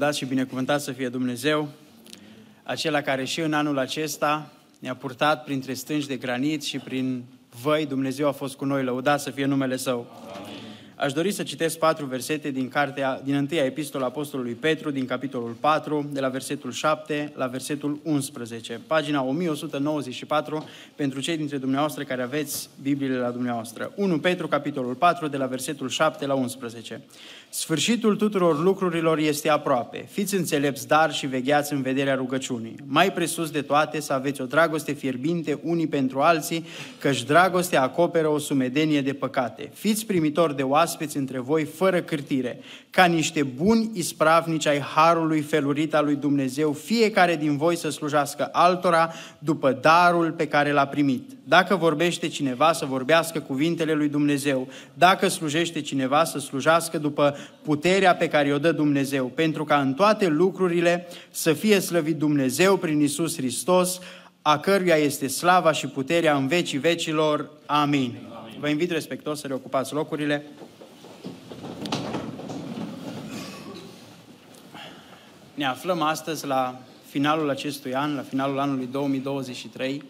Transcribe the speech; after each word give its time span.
Amin, 0.00 0.12
lăudat 0.12 0.28
și 0.28 0.34
binecuvântat 0.34 0.80
să 0.80 0.92
fie 0.92 1.08
Dumnezeu, 1.08 1.68
acela 2.62 3.00
care 3.00 3.24
și 3.24 3.40
în 3.40 3.52
anul 3.52 3.78
acesta 3.78 4.52
ne-a 4.78 4.94
purtat 4.94 5.44
printre 5.44 5.74
stânci 5.74 6.06
de 6.06 6.16
granit 6.16 6.62
și 6.62 6.78
prin 6.78 7.24
văi 7.62 7.86
Dumnezeu 7.86 8.28
a 8.28 8.32
fost 8.32 8.56
cu 8.56 8.64
noi, 8.64 8.84
lăudat 8.84 9.20
să 9.20 9.30
fie 9.30 9.44
numele 9.44 9.76
Său. 9.76 10.19
Amin. 11.00 11.12
Aș 11.12 11.12
dori 11.12 11.32
să 11.32 11.42
citesc 11.42 11.78
patru 11.78 12.06
versete 12.06 12.50
din, 12.50 12.68
cartea, 12.68 13.20
din 13.24 13.34
întâia 13.34 13.64
epistola 13.64 14.06
Apostolului 14.06 14.52
Petru, 14.52 14.90
din 14.90 15.06
capitolul 15.06 15.56
4, 15.60 16.08
de 16.12 16.20
la 16.20 16.28
versetul 16.28 16.72
7 16.72 17.32
la 17.34 17.46
versetul 17.46 18.00
11. 18.02 18.80
Pagina 18.86 19.22
1194 19.22 20.68
pentru 20.94 21.20
cei 21.20 21.36
dintre 21.36 21.56
dumneavoastră 21.56 22.04
care 22.04 22.22
aveți 22.22 22.68
Bibliile 22.82 23.18
la 23.18 23.30
dumneavoastră. 23.30 23.92
1 23.96 24.18
Petru, 24.18 24.48
capitolul 24.48 24.94
4, 24.94 25.28
de 25.28 25.36
la 25.36 25.46
versetul 25.46 25.88
7 25.88 26.26
la 26.26 26.34
11. 26.34 27.00
Sfârșitul 27.52 28.16
tuturor 28.16 28.62
lucrurilor 28.62 29.18
este 29.18 29.48
aproape. 29.48 30.06
Fiți 30.10 30.34
înțelepți, 30.34 30.86
dar 30.86 31.12
și 31.12 31.26
vegheați 31.26 31.72
în 31.72 31.82
vederea 31.82 32.14
rugăciunii. 32.14 32.74
Mai 32.84 33.12
presus 33.12 33.50
de 33.50 33.62
toate 33.62 34.00
să 34.00 34.12
aveți 34.12 34.40
o 34.40 34.44
dragoste 34.44 34.92
fierbinte 34.92 35.60
unii 35.62 35.86
pentru 35.86 36.20
alții, 36.20 36.64
căci 36.98 37.24
dragostea 37.24 37.82
acoperă 37.82 38.28
o 38.28 38.38
sumedenie 38.38 39.02
de 39.02 39.12
păcate. 39.12 39.70
Fiți 39.74 40.06
primitori 40.06 40.56
de 40.56 40.62
oaspeți 40.90 41.16
între 41.16 41.38
voi 41.38 41.64
fără 41.64 42.00
cârtire, 42.00 42.58
ca 42.90 43.04
niște 43.04 43.42
buni 43.42 43.90
ispravnici 43.92 44.66
ai 44.66 44.78
harului 44.78 45.40
felurit 45.40 45.94
al 45.94 46.04
lui 46.04 46.16
Dumnezeu, 46.16 46.72
fiecare 46.72 47.36
din 47.36 47.56
voi 47.56 47.76
să 47.76 47.90
slujească 47.90 48.48
altora 48.52 49.12
după 49.38 49.78
darul 49.80 50.32
pe 50.32 50.46
care 50.46 50.72
l-a 50.72 50.86
primit. 50.86 51.30
Dacă 51.44 51.76
vorbește 51.76 52.28
cineva, 52.28 52.72
să 52.72 52.84
vorbească 52.84 53.40
cuvintele 53.40 53.92
lui 53.92 54.08
Dumnezeu. 54.08 54.68
Dacă 54.94 55.28
slujește 55.28 55.80
cineva, 55.80 56.24
să 56.24 56.38
slujească 56.38 56.98
după 56.98 57.36
puterea 57.62 58.14
pe 58.14 58.28
care 58.28 58.52
o 58.52 58.58
dă 58.58 58.72
Dumnezeu, 58.72 59.26
pentru 59.26 59.64
ca 59.64 59.80
în 59.80 59.94
toate 59.94 60.26
lucrurile 60.26 61.06
să 61.30 61.52
fie 61.52 61.80
slăvit 61.80 62.16
Dumnezeu 62.16 62.76
prin 62.76 63.00
Isus 63.00 63.36
Hristos, 63.36 64.00
a 64.42 64.58
căruia 64.58 64.96
este 64.96 65.26
slava 65.26 65.72
și 65.72 65.86
puterea 65.86 66.36
în 66.36 66.46
vecii 66.46 66.78
vecilor. 66.78 67.50
Amin. 67.66 68.18
Amin. 68.40 68.56
Vă 68.60 68.68
invit 68.68 68.90
respectos 68.90 69.40
să 69.40 69.46
reocupați 69.46 69.92
locurile. 69.92 70.44
Ne 75.60 75.66
aflăm 75.66 76.02
astăzi 76.02 76.46
la 76.46 76.80
finalul 77.08 77.50
acestui 77.50 77.94
an, 77.94 78.14
la 78.14 78.22
finalul 78.22 78.58
anului 78.58 78.88
2023 78.92 80.02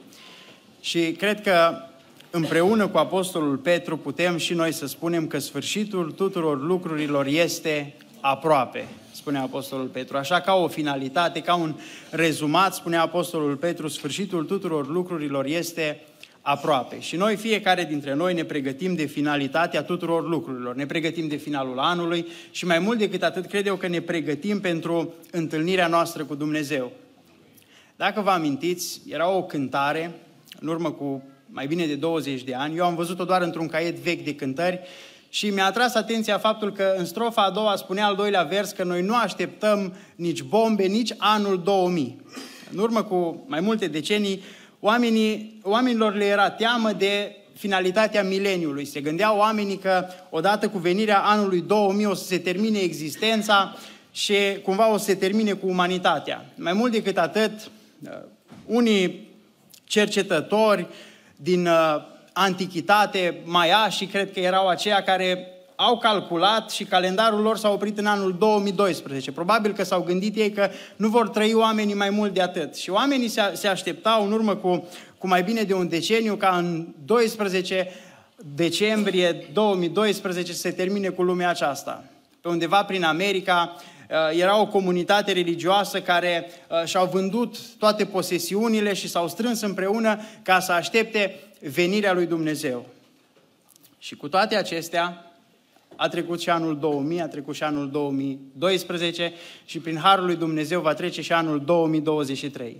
și 0.80 1.12
cred 1.12 1.42
că 1.42 1.76
împreună 2.30 2.88
cu 2.88 2.98
Apostolul 2.98 3.56
Petru 3.56 3.96
putem 3.96 4.36
și 4.36 4.54
noi 4.54 4.72
să 4.72 4.86
spunem 4.86 5.26
că 5.26 5.38
sfârșitul 5.38 6.10
tuturor 6.10 6.62
lucrurilor 6.62 7.26
este 7.26 7.94
aproape, 8.20 8.88
spune 9.12 9.38
Apostolul 9.38 9.86
Petru. 9.86 10.16
Așa 10.16 10.40
ca 10.40 10.54
o 10.54 10.68
finalitate, 10.68 11.40
ca 11.40 11.54
un 11.54 11.74
rezumat, 12.10 12.74
spune 12.74 12.96
Apostolul 12.96 13.56
Petru, 13.56 13.88
sfârșitul 13.88 14.44
tuturor 14.44 14.88
lucrurilor 14.88 15.44
este 15.44 16.00
aproape. 16.50 17.00
Și 17.00 17.16
noi, 17.16 17.36
fiecare 17.36 17.84
dintre 17.84 18.14
noi, 18.14 18.34
ne 18.34 18.44
pregătim 18.44 18.94
de 18.94 19.04
finalitatea 19.04 19.82
tuturor 19.82 20.28
lucrurilor. 20.28 20.74
Ne 20.74 20.86
pregătim 20.86 21.28
de 21.28 21.36
finalul 21.36 21.78
anului 21.78 22.26
și 22.50 22.66
mai 22.66 22.78
mult 22.78 22.98
decât 22.98 23.22
atât, 23.22 23.46
cred 23.46 23.66
eu 23.66 23.76
că 23.76 23.88
ne 23.88 24.00
pregătim 24.00 24.60
pentru 24.60 25.14
întâlnirea 25.30 25.86
noastră 25.86 26.24
cu 26.24 26.34
Dumnezeu. 26.34 26.92
Dacă 27.96 28.20
vă 28.20 28.30
amintiți, 28.30 29.00
era 29.08 29.30
o 29.30 29.42
cântare, 29.42 30.14
în 30.60 30.68
urmă 30.68 30.90
cu 30.90 31.22
mai 31.46 31.66
bine 31.66 31.86
de 31.86 31.94
20 31.94 32.42
de 32.42 32.54
ani. 32.54 32.76
Eu 32.76 32.84
am 32.84 32.94
văzut-o 32.94 33.24
doar 33.24 33.42
într-un 33.42 33.66
caiet 33.66 33.96
vechi 33.96 34.24
de 34.24 34.34
cântări 34.34 34.80
și 35.28 35.50
mi-a 35.50 35.64
atras 35.64 35.94
atenția 35.94 36.38
faptul 36.38 36.72
că 36.72 36.94
în 36.96 37.04
strofa 37.04 37.42
a 37.42 37.50
doua 37.50 37.76
spunea 37.76 38.06
al 38.06 38.16
doilea 38.16 38.42
vers 38.42 38.70
că 38.70 38.84
noi 38.84 39.02
nu 39.02 39.14
așteptăm 39.14 39.92
nici 40.16 40.42
bombe, 40.42 40.84
nici 40.84 41.12
anul 41.16 41.62
2000. 41.62 42.20
În 42.72 42.78
urmă 42.78 43.02
cu 43.02 43.44
mai 43.46 43.60
multe 43.60 43.86
decenii, 43.86 44.42
oamenii, 44.80 45.60
oamenilor 45.62 46.14
le 46.14 46.24
era 46.24 46.50
teamă 46.50 46.92
de 46.92 47.36
finalitatea 47.56 48.22
mileniului. 48.22 48.84
Se 48.84 49.00
gândeau 49.00 49.38
oamenii 49.38 49.78
că 49.78 50.06
odată 50.30 50.68
cu 50.68 50.78
venirea 50.78 51.20
anului 51.20 51.60
2000 51.60 52.06
o 52.06 52.14
să 52.14 52.24
se 52.24 52.38
termine 52.38 52.78
existența 52.78 53.76
și 54.12 54.34
cumva 54.62 54.92
o 54.92 54.96
să 54.96 55.04
se 55.04 55.14
termine 55.14 55.52
cu 55.52 55.66
umanitatea. 55.68 56.44
Mai 56.54 56.72
mult 56.72 56.92
decât 56.92 57.18
atât, 57.18 57.52
uh, 58.04 58.10
unii 58.66 59.28
cercetători 59.84 60.86
din 61.36 61.66
uh, 61.66 61.96
antichitate, 62.32 63.42
și 63.88 64.06
cred 64.06 64.32
că 64.32 64.40
erau 64.40 64.68
aceia 64.68 65.02
care 65.02 65.48
au 65.82 65.98
calculat 65.98 66.70
și 66.70 66.84
calendarul 66.84 67.40
lor 67.40 67.56
s-a 67.56 67.70
oprit 67.70 67.98
în 67.98 68.06
anul 68.06 68.36
2012. 68.38 69.32
Probabil 69.32 69.72
că 69.72 69.84
s-au 69.84 70.02
gândit 70.02 70.36
ei 70.36 70.50
că 70.50 70.70
nu 70.96 71.08
vor 71.08 71.28
trăi 71.28 71.54
oamenii 71.54 71.94
mai 71.94 72.10
mult 72.10 72.34
de 72.34 72.42
atât. 72.42 72.76
Și 72.76 72.90
oamenii 72.90 73.28
se, 73.28 73.40
se 73.52 73.68
așteptau 73.68 74.24
în 74.24 74.32
urmă 74.32 74.56
cu, 74.56 74.88
cu 75.18 75.26
mai 75.26 75.42
bine 75.42 75.62
de 75.62 75.74
un 75.74 75.88
deceniu 75.88 76.36
ca 76.36 76.56
în 76.56 76.86
12 77.04 77.88
decembrie 78.54 79.48
2012 79.52 80.52
să 80.52 80.58
se 80.58 80.70
termine 80.70 81.08
cu 81.08 81.22
lumea 81.22 81.48
aceasta. 81.48 82.04
Pe 82.40 82.48
undeva 82.48 82.84
prin 82.84 83.04
America 83.04 83.76
uh, 83.76 84.38
era 84.40 84.60
o 84.60 84.66
comunitate 84.66 85.32
religioasă 85.32 86.00
care 86.00 86.50
uh, 86.68 86.84
și-au 86.84 87.06
vândut 87.06 87.56
toate 87.78 88.04
posesiunile 88.04 88.92
și 88.94 89.08
s-au 89.08 89.28
strâns 89.28 89.60
împreună 89.60 90.20
ca 90.42 90.60
să 90.60 90.72
aștepte 90.72 91.40
venirea 91.60 92.12
lui 92.12 92.26
Dumnezeu. 92.26 92.86
Și 93.98 94.16
cu 94.16 94.28
toate 94.28 94.56
acestea, 94.56 95.29
a 96.00 96.08
trecut 96.08 96.40
și 96.40 96.50
anul 96.50 96.78
2000, 96.78 97.20
a 97.20 97.28
trecut 97.28 97.54
și 97.54 97.62
anul 97.62 97.90
2012 97.90 99.32
și 99.64 99.78
prin 99.78 99.96
Harul 99.96 100.24
lui 100.24 100.36
Dumnezeu 100.36 100.80
va 100.80 100.94
trece 100.94 101.22
și 101.22 101.32
anul 101.32 101.62
2023. 101.64 102.76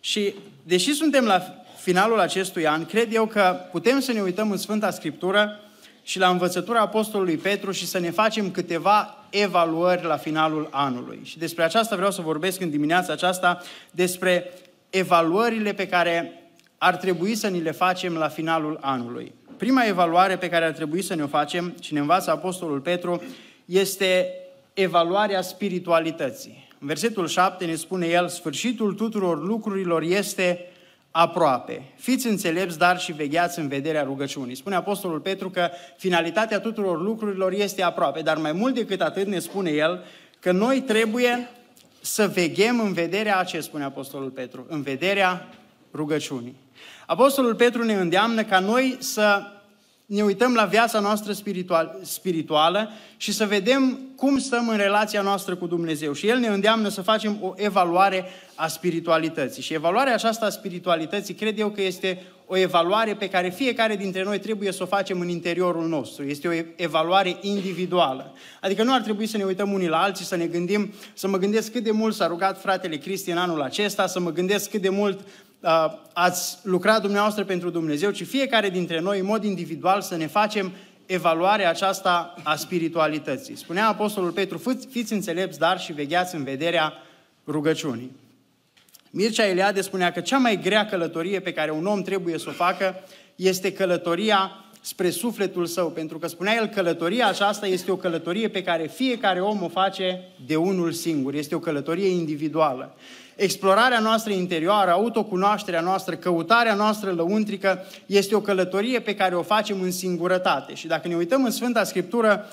Și 0.00 0.34
deși 0.62 0.92
suntem 0.92 1.24
la 1.24 1.42
finalul 1.78 2.20
acestui 2.20 2.66
an, 2.66 2.84
cred 2.84 3.14
eu 3.14 3.26
că 3.26 3.56
putem 3.70 4.00
să 4.00 4.12
ne 4.12 4.20
uităm 4.20 4.50
în 4.50 4.56
Sfânta 4.56 4.90
Scriptură 4.90 5.58
și 6.02 6.18
la 6.18 6.28
învățătura 6.28 6.80
Apostolului 6.80 7.36
Petru 7.36 7.70
și 7.70 7.86
să 7.86 7.98
ne 7.98 8.10
facem 8.10 8.50
câteva 8.50 9.26
evaluări 9.30 10.04
la 10.04 10.16
finalul 10.16 10.68
anului. 10.70 11.20
Și 11.22 11.38
despre 11.38 11.64
aceasta 11.64 11.96
vreau 11.96 12.10
să 12.10 12.22
vorbesc 12.22 12.60
în 12.60 12.70
dimineața 12.70 13.12
aceasta, 13.12 13.62
despre 13.90 14.50
evaluările 14.90 15.72
pe 15.72 15.86
care 15.86 16.42
ar 16.78 16.96
trebui 16.96 17.34
să 17.34 17.48
ni 17.48 17.60
le 17.60 17.70
facem 17.70 18.14
la 18.14 18.28
finalul 18.28 18.78
anului. 18.80 19.32
Prima 19.62 19.84
evaluare 19.84 20.36
pe 20.36 20.48
care 20.48 20.64
ar 20.64 20.70
trebui 20.70 21.02
să 21.02 21.14
ne 21.14 21.22
o 21.22 21.26
facem, 21.26 21.74
și 21.80 21.92
ne 21.92 21.98
învață 21.98 22.30
Apostolul 22.30 22.80
Petru, 22.80 23.22
este 23.64 24.34
evaluarea 24.74 25.42
spiritualității. 25.42 26.68
În 26.80 26.86
versetul 26.86 27.26
7 27.26 27.64
ne 27.64 27.74
spune 27.74 28.06
el, 28.06 28.28
sfârșitul 28.28 28.94
tuturor 28.94 29.46
lucrurilor 29.46 30.02
este 30.02 30.66
aproape. 31.10 31.82
Fiți 31.96 32.26
înțelepți, 32.26 32.78
dar 32.78 33.00
și 33.00 33.12
vegheați 33.12 33.58
în 33.58 33.68
vederea 33.68 34.02
rugăciunii. 34.02 34.54
Spune 34.54 34.74
Apostolul 34.74 35.20
Petru 35.20 35.50
că 35.50 35.70
finalitatea 35.96 36.60
tuturor 36.60 37.00
lucrurilor 37.00 37.52
este 37.52 37.82
aproape, 37.82 38.20
dar 38.20 38.36
mai 38.36 38.52
mult 38.52 38.74
decât 38.74 39.00
atât 39.00 39.26
ne 39.26 39.38
spune 39.38 39.70
el 39.70 40.04
că 40.40 40.52
noi 40.52 40.80
trebuie 40.80 41.50
să 42.00 42.26
veghem 42.34 42.80
în 42.80 42.92
vederea 42.92 43.38
a 43.38 43.44
ce 43.44 43.60
spune 43.60 43.84
Apostolul 43.84 44.30
Petru? 44.30 44.66
În 44.68 44.82
vederea 44.82 45.48
rugăciunii. 45.94 46.56
Apostolul 47.06 47.54
Petru 47.54 47.84
ne 47.84 47.94
îndeamnă 47.94 48.44
ca 48.44 48.58
noi 48.58 48.96
să 48.98 49.42
ne 50.06 50.22
uităm 50.22 50.54
la 50.54 50.64
viața 50.64 51.00
noastră 51.00 51.32
spiritual, 51.32 51.98
spirituală 52.02 52.90
și 53.16 53.32
să 53.32 53.46
vedem 53.46 53.98
cum 54.16 54.38
stăm 54.38 54.68
în 54.68 54.76
relația 54.76 55.22
noastră 55.22 55.56
cu 55.56 55.66
Dumnezeu. 55.66 56.12
Și 56.12 56.28
El 56.28 56.38
ne 56.38 56.46
îndeamnă 56.46 56.88
să 56.88 57.02
facem 57.02 57.38
o 57.40 57.52
evaluare 57.56 58.24
a 58.54 58.66
spiritualității. 58.66 59.62
Și 59.62 59.74
evaluarea 59.74 60.14
aceasta 60.14 60.46
a 60.46 60.50
spiritualității 60.50 61.34
cred 61.34 61.58
eu 61.58 61.68
că 61.68 61.82
este 61.82 62.22
o 62.46 62.56
evaluare 62.56 63.14
pe 63.14 63.28
care 63.28 63.48
fiecare 63.48 63.96
dintre 63.96 64.22
noi 64.22 64.38
trebuie 64.38 64.72
să 64.72 64.82
o 64.82 64.86
facem 64.86 65.20
în 65.20 65.28
interiorul 65.28 65.88
nostru. 65.88 66.24
Este 66.24 66.48
o 66.48 66.52
evaluare 66.76 67.36
individuală. 67.40 68.34
Adică 68.60 68.82
nu 68.82 68.94
ar 68.94 69.00
trebui 69.00 69.26
să 69.26 69.36
ne 69.36 69.44
uităm 69.44 69.72
unii 69.72 69.88
la 69.88 70.02
alții, 70.02 70.24
să 70.24 70.36
ne 70.36 70.46
gândim, 70.46 70.92
să 71.14 71.28
mă 71.28 71.36
gândesc 71.36 71.72
cât 71.72 71.82
de 71.82 71.90
mult 71.90 72.14
s-a 72.14 72.26
rugat 72.26 72.60
fratele 72.60 72.96
Cristi 72.96 73.30
în 73.30 73.38
anul 73.38 73.62
acesta, 73.62 74.06
să 74.06 74.20
mă 74.20 74.30
gândesc 74.30 74.70
cât 74.70 74.82
de 74.82 74.88
mult 74.88 75.20
uh, 75.20 75.51
ați 76.12 76.58
lucrat 76.62 77.00
dumneavoastră 77.00 77.44
pentru 77.44 77.70
Dumnezeu, 77.70 78.10
ci 78.10 78.26
fiecare 78.26 78.70
dintre 78.70 79.00
noi, 79.00 79.18
în 79.18 79.26
mod 79.26 79.44
individual, 79.44 80.00
să 80.00 80.16
ne 80.16 80.26
facem 80.26 80.72
evaluarea 81.06 81.68
aceasta 81.68 82.34
a 82.42 82.56
spiritualității. 82.56 83.56
Spunea 83.56 83.88
Apostolul 83.88 84.30
Petru, 84.30 84.76
fiți 84.90 85.12
înțelepți, 85.12 85.58
dar 85.58 85.80
și 85.80 85.92
vegheați 85.92 86.34
în 86.34 86.44
vederea 86.44 86.92
rugăciunii. 87.46 88.16
Mircea 89.10 89.46
Eliade 89.46 89.80
spunea 89.80 90.12
că 90.12 90.20
cea 90.20 90.38
mai 90.38 90.60
grea 90.60 90.86
călătorie 90.86 91.40
pe 91.40 91.52
care 91.52 91.70
un 91.70 91.86
om 91.86 92.02
trebuie 92.02 92.38
să 92.38 92.46
o 92.48 92.52
facă 92.52 92.94
este 93.36 93.72
călătoria 93.72 94.64
spre 94.80 95.10
sufletul 95.10 95.66
său, 95.66 95.90
pentru 95.90 96.18
că 96.18 96.26
spunea 96.26 96.54
el, 96.54 96.66
călătoria 96.66 97.26
aceasta 97.26 97.66
este 97.66 97.90
o 97.90 97.96
călătorie 97.96 98.48
pe 98.48 98.62
care 98.62 98.86
fiecare 98.86 99.40
om 99.40 99.62
o 99.62 99.68
face 99.68 100.20
de 100.46 100.56
unul 100.56 100.92
singur, 100.92 101.34
este 101.34 101.54
o 101.54 101.58
călătorie 101.58 102.08
individuală. 102.08 102.96
Explorarea 103.42 104.00
noastră 104.00 104.32
interioară, 104.32 104.90
autocunoașterea 104.90 105.80
noastră, 105.80 106.14
căutarea 106.14 106.74
noastră 106.74 107.12
lăuntrică 107.12 107.84
este 108.06 108.34
o 108.34 108.40
călătorie 108.40 109.00
pe 109.00 109.14
care 109.14 109.34
o 109.34 109.42
facem 109.42 109.80
în 109.80 109.90
singurătate. 109.92 110.74
Și 110.74 110.86
dacă 110.86 111.08
ne 111.08 111.14
uităm 111.14 111.44
în 111.44 111.50
Sfânta 111.50 111.84
Scriptură, 111.84 112.48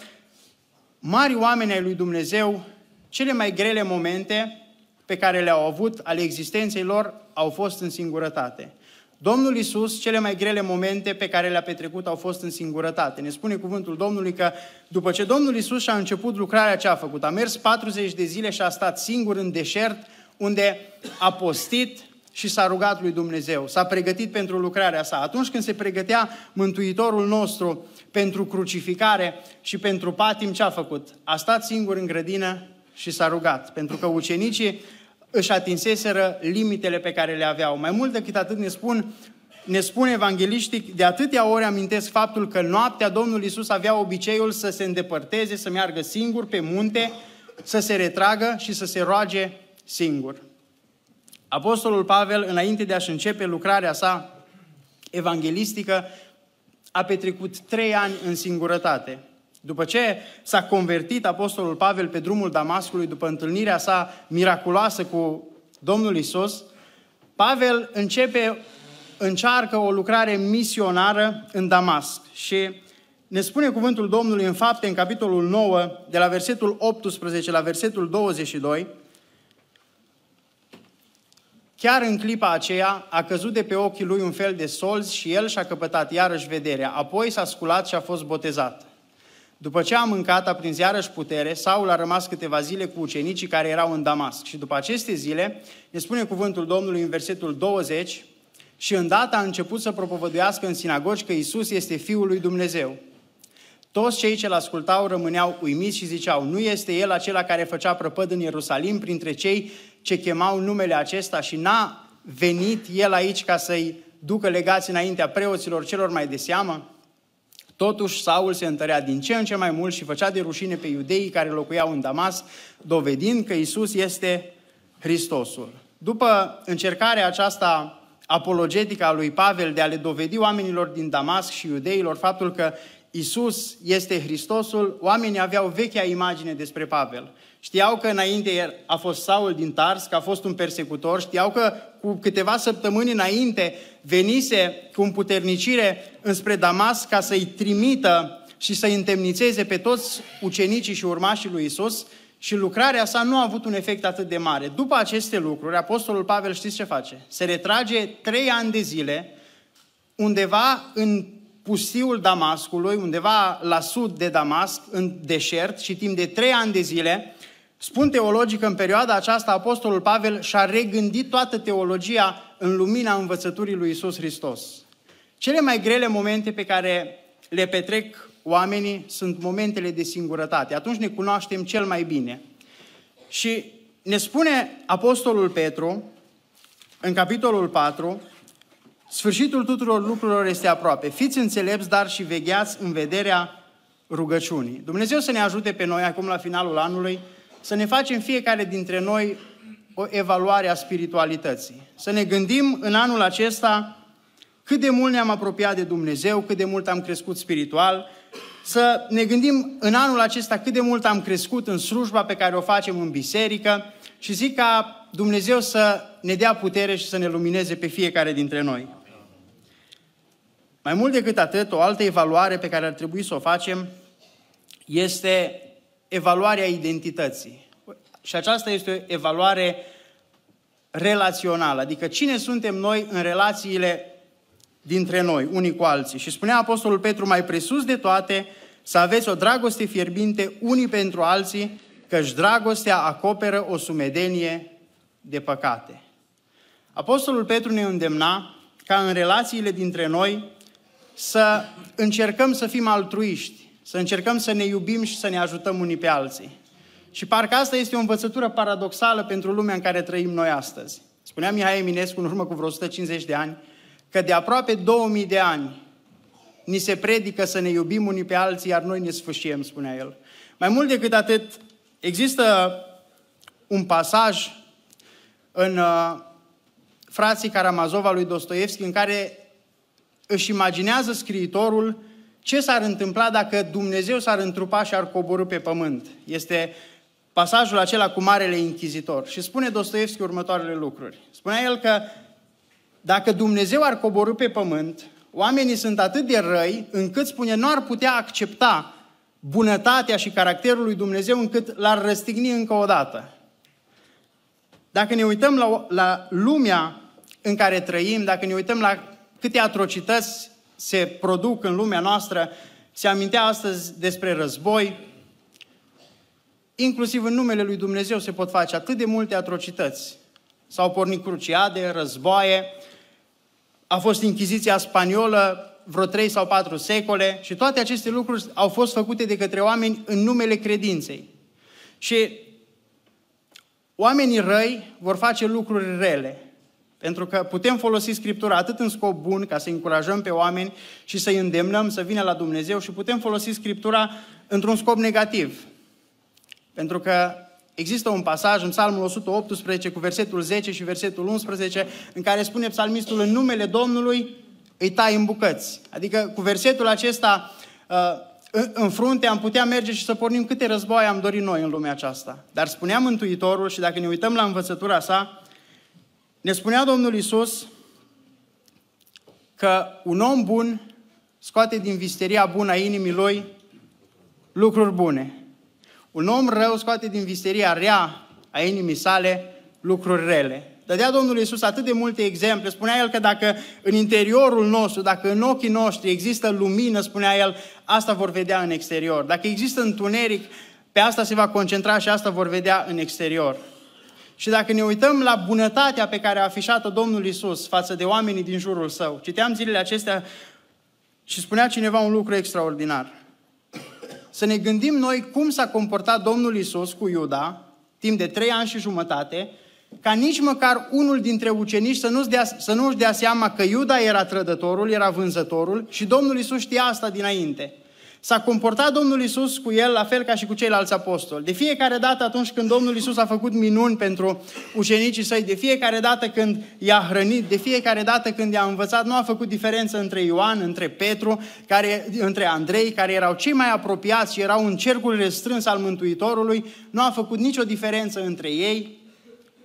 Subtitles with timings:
[1.00, 2.64] mari oameni ai lui Dumnezeu
[3.10, 4.62] cele mai grele momente
[5.06, 8.74] pe care le-au avut ale existenței lor au fost în singurătate.
[9.18, 13.22] Domnul Isus, cele mai grele momente pe care le-a petrecut au fost în singurătate.
[13.22, 14.52] Ne spune cuvântul Domnului că
[14.88, 18.50] după ce Domnul Isus și-a început lucrarea ce a făcut, a mers 40 de zile
[18.50, 19.98] și a stat singur în deșert,
[20.40, 20.80] unde
[21.20, 22.00] a postit
[22.32, 25.22] și s-a rugat lui Dumnezeu, s-a pregătit pentru lucrarea sa.
[25.22, 31.08] Atunci când se pregătea Mântuitorul nostru pentru crucificare și pentru patim, ce a făcut?
[31.24, 34.82] A stat singur în grădină și s-a rugat, pentru că ucenicii
[35.30, 37.78] își atinseseră limitele pe care le aveau.
[37.78, 39.14] Mai mult decât atât ne spun
[39.64, 44.70] ne spune evanghelistic, de atâtea ori amintesc faptul că noaptea Domnul Isus avea obiceiul să
[44.70, 47.12] se îndepărteze, să meargă singur pe munte,
[47.64, 49.52] să se retragă și să se roage
[49.90, 50.36] singur.
[51.48, 54.44] Apostolul Pavel, înainte de a-și începe lucrarea sa
[55.12, 56.06] evanghelistică,
[56.92, 59.20] a petrecut trei ani în singurătate.
[59.62, 65.48] După ce s-a convertit Apostolul Pavel pe drumul Damascului, după întâlnirea sa miraculoasă cu
[65.80, 66.64] Domnul Isus,
[67.36, 68.58] Pavel începe,
[69.18, 72.70] încearcă o lucrare misionară în Damasc și
[73.28, 78.10] ne spune cuvântul Domnului în fapte, în capitolul 9, de la versetul 18 la versetul
[78.10, 78.88] 22,
[81.80, 85.34] Chiar în clipa aceea a căzut de pe ochii lui un fel de solzi și
[85.34, 86.90] el și-a căpătat iarăși vederea.
[86.90, 88.86] Apoi s-a sculat și a fost botezat.
[89.58, 93.48] După ce a mâncat, a prins iarăși putere, Saul a rămas câteva zile cu ucenicii
[93.48, 94.44] care erau în Damasc.
[94.44, 98.24] Și după aceste zile, ne spune cuvântul Domnului în versetul 20,
[98.78, 102.96] și îndată a început să propovăduiască în sinagogi că Isus este Fiul lui Dumnezeu.
[103.92, 108.32] Toți cei ce-l ascultau rămâneau uimiți și ziceau, nu este el acela care făcea prăpăd
[108.32, 113.96] în Ierusalim printre cei ce chemau numele acesta și n-a venit el aici ca să-i
[114.20, 116.90] ducă legați înaintea preoților celor mai de seamă?
[117.76, 120.88] Totuși, Saul se întărea din ce în ce mai mult și făcea de rușine pe
[120.88, 122.44] iudeii care locuiau în Damas,
[122.82, 124.54] dovedind că Isus este
[125.00, 125.74] Hristosul.
[125.98, 127.99] După încercarea aceasta
[128.32, 132.74] apologetică a lui Pavel de a le dovedi oamenilor din Damasc și iudeilor faptul că
[133.12, 137.32] Isus este Hristosul, oamenii aveau vechea imagine despre Pavel.
[137.60, 141.74] Știau că înainte a fost Saul din Tars, că a fost un persecutor, știau că
[142.02, 149.66] cu câteva săptămâni înainte venise cu împuternicire înspre Damas ca să-i trimită și să-i întemnițeze
[149.66, 152.06] pe toți ucenicii și urmașii lui Isus
[152.42, 154.68] și lucrarea sa nu a avut un efect atât de mare.
[154.68, 157.26] După aceste lucruri, Apostolul Pavel știți ce face?
[157.28, 159.34] Se retrage trei ani de zile
[160.16, 161.26] undeva în
[161.64, 166.82] pustiul Damascului, undeva la sud de Damasc, în deșert și timp de trei ani de
[166.82, 167.36] zile
[167.82, 173.76] Spun teologic că în perioada aceasta Apostolul Pavel și-a regândit toată teologia în lumina învățăturii
[173.76, 174.62] lui Isus Hristos.
[175.38, 177.20] Cele mai grele momente pe care
[177.50, 180.76] le petrec oamenii sunt momentele de singurătate.
[180.76, 182.42] Atunci ne cunoaștem cel mai bine.
[183.30, 183.66] Și
[184.02, 186.04] ne spune Apostolul Petru,
[187.02, 188.22] în capitolul 4,
[189.10, 191.10] sfârșitul tuturor lucrurilor este aproape.
[191.10, 193.64] Fiți înțelepți, dar și vegheați în vederea
[194.10, 194.82] rugăciunii.
[194.86, 197.20] Dumnezeu să ne ajute pe noi acum la finalul anului
[197.62, 199.38] să ne facem fiecare dintre noi
[199.94, 201.82] o evaluare a spiritualității.
[201.96, 203.98] Să ne gândim în anul acesta
[204.64, 208.06] cât de mult ne-am apropiat de Dumnezeu, cât de mult am crescut spiritual,
[208.64, 212.56] să ne gândim în anul acesta cât de mult am crescut în slujba pe care
[212.56, 217.28] o facem în biserică și zic ca Dumnezeu să ne dea putere și să ne
[217.28, 218.88] lumineze pe fiecare dintre noi.
[220.84, 223.88] Mai mult decât atât, o altă evaluare pe care ar trebui să o facem
[224.86, 225.62] este
[226.08, 227.68] evaluarea identității.
[228.22, 229.76] Și aceasta este o evaluare
[230.92, 234.09] relațională, adică cine suntem noi în relațiile
[234.90, 236.20] dintre noi, unii cu alții.
[236.20, 238.46] Și spunea Apostolul Petru mai presus de toate
[238.82, 244.72] să aveți o dragoste fierbinte unii pentru alții, căci dragostea acoperă o sumedenie
[245.22, 246.02] de păcate.
[246.94, 248.56] Apostolul Petru ne îndemna
[248.86, 250.44] ca în relațiile dintre noi
[251.14, 251.64] să
[251.96, 256.08] încercăm să fim altruiști, să încercăm să ne iubim și să ne ajutăm unii pe
[256.08, 256.58] alții.
[257.12, 261.02] Și parcă asta este o învățătură paradoxală pentru lumea în care trăim noi astăzi.
[261.24, 263.58] Spunea Mihai Eminescu în urmă cu vreo 150 de ani
[264.12, 265.82] că de aproape 2000 de ani
[266.66, 270.18] ni se predică să ne iubim unii pe alții, iar noi ne sfâșiem, spunea el.
[270.58, 271.52] Mai mult decât atât,
[272.00, 272.74] există
[273.68, 274.52] un pasaj
[275.52, 276.18] în uh,
[277.06, 279.38] frații Karamazov lui Dostoevski în care
[280.28, 281.98] își imaginează scriitorul
[282.40, 286.08] ce s-ar întâmpla dacă Dumnezeu s-ar întrupa și ar coborâ pe pământ?
[286.24, 286.74] Este
[287.34, 289.28] pasajul acela cu Marele Inchizitor.
[289.28, 291.18] Și spune Dostoevski următoarele lucruri.
[291.32, 292.02] Spunea el că
[293.02, 297.84] dacă Dumnezeu ar coborâ pe pământ, oamenii sunt atât de răi încât, spune, nu ar
[297.84, 298.94] putea accepta
[299.40, 303.34] bunătatea și caracterul lui Dumnezeu încât l-ar răstigni încă o dată.
[304.92, 307.02] Dacă ne uităm la, la lumea
[307.42, 312.50] în care trăim, dacă ne uităm la câte atrocități se produc în lumea noastră,
[312.92, 315.08] se amintea astăzi despre război,
[316.76, 320.18] inclusiv în numele lui Dumnezeu se pot face atât de multe atrocități.
[320.68, 322.64] S-au pornit cruciade, războaie,
[323.92, 328.94] a fost Inchiziția spaniolă vreo trei sau patru secole și toate aceste lucruri au fost
[328.94, 331.30] făcute de către oameni în numele credinței.
[331.98, 332.40] Și
[333.96, 336.44] oamenii răi vor face lucruri rele.
[336.98, 340.74] Pentru că putem folosi Scriptura atât în scop bun, ca să încurajăm pe oameni
[341.06, 344.12] și să-i îndemnăm să vină la Dumnezeu și putem folosi Scriptura
[344.48, 345.64] într-un scop negativ.
[346.74, 347.34] Pentru că
[347.74, 352.68] există un pasaj în Psalmul 118 cu versetul 10 și versetul 11 în care spune
[352.68, 354.36] psalmistul în numele Domnului
[354.78, 355.82] îi tai în bucăți.
[355.90, 357.52] Adică cu versetul acesta
[357.88, 358.28] uh,
[358.74, 361.92] în frunte am putea merge și să pornim câte războaie am dorit noi în lumea
[361.92, 362.44] aceasta.
[362.52, 365.44] Dar spunea Mântuitorul și dacă ne uităm la învățătura sa,
[366.42, 367.68] ne spunea Domnul Isus
[369.56, 370.94] că un om bun
[371.40, 373.44] scoate din visteria bună a inimii lui
[374.52, 375.39] lucruri bune.
[376.12, 380.80] Un om rău scoate din visteria rea a inimii sale lucruri rele.
[380.86, 382.70] Dădea Domnul Iisus atât de multe exemple.
[382.70, 387.56] Spunea El că dacă în interiorul nostru, dacă în ochii noștri există lumină, spunea El,
[387.84, 389.24] asta vor vedea în exterior.
[389.24, 390.44] Dacă există întuneric,
[390.92, 393.58] pe asta se va concentra și asta vor vedea în exterior.
[394.36, 398.44] Și dacă ne uităm la bunătatea pe care a afișat-o Domnul Isus față de oamenii
[398.44, 400.24] din jurul său, citeam zilele acestea
[401.24, 403.12] și spunea cineva un lucru extraordinar.
[404.40, 407.62] Să ne gândim noi cum s-a comportat Domnul Isus cu Iuda
[407.98, 409.50] timp de trei ani și jumătate,
[410.02, 414.00] ca nici măcar unul dintre ucenici să, nu-și dea, să nu-și dea seama că Iuda
[414.00, 417.74] era trădătorul, era vânzătorul și Domnul Isus știa asta dinainte.
[418.22, 421.46] S-a comportat Domnul Isus cu el la fel ca și cu ceilalți apostoli.
[421.46, 424.44] De fiecare dată atunci când Domnul Isus a făcut minuni pentru
[424.76, 429.16] ucenicii săi, de fiecare dată când i-a hrănit, de fiecare dată când i-a învățat, nu
[429.16, 434.34] a făcut diferență între Ioan, între Petru, care, între Andrei, care erau cei mai apropiați
[434.34, 438.98] și erau în cercul restrâns al Mântuitorului, nu a făcut nicio diferență între ei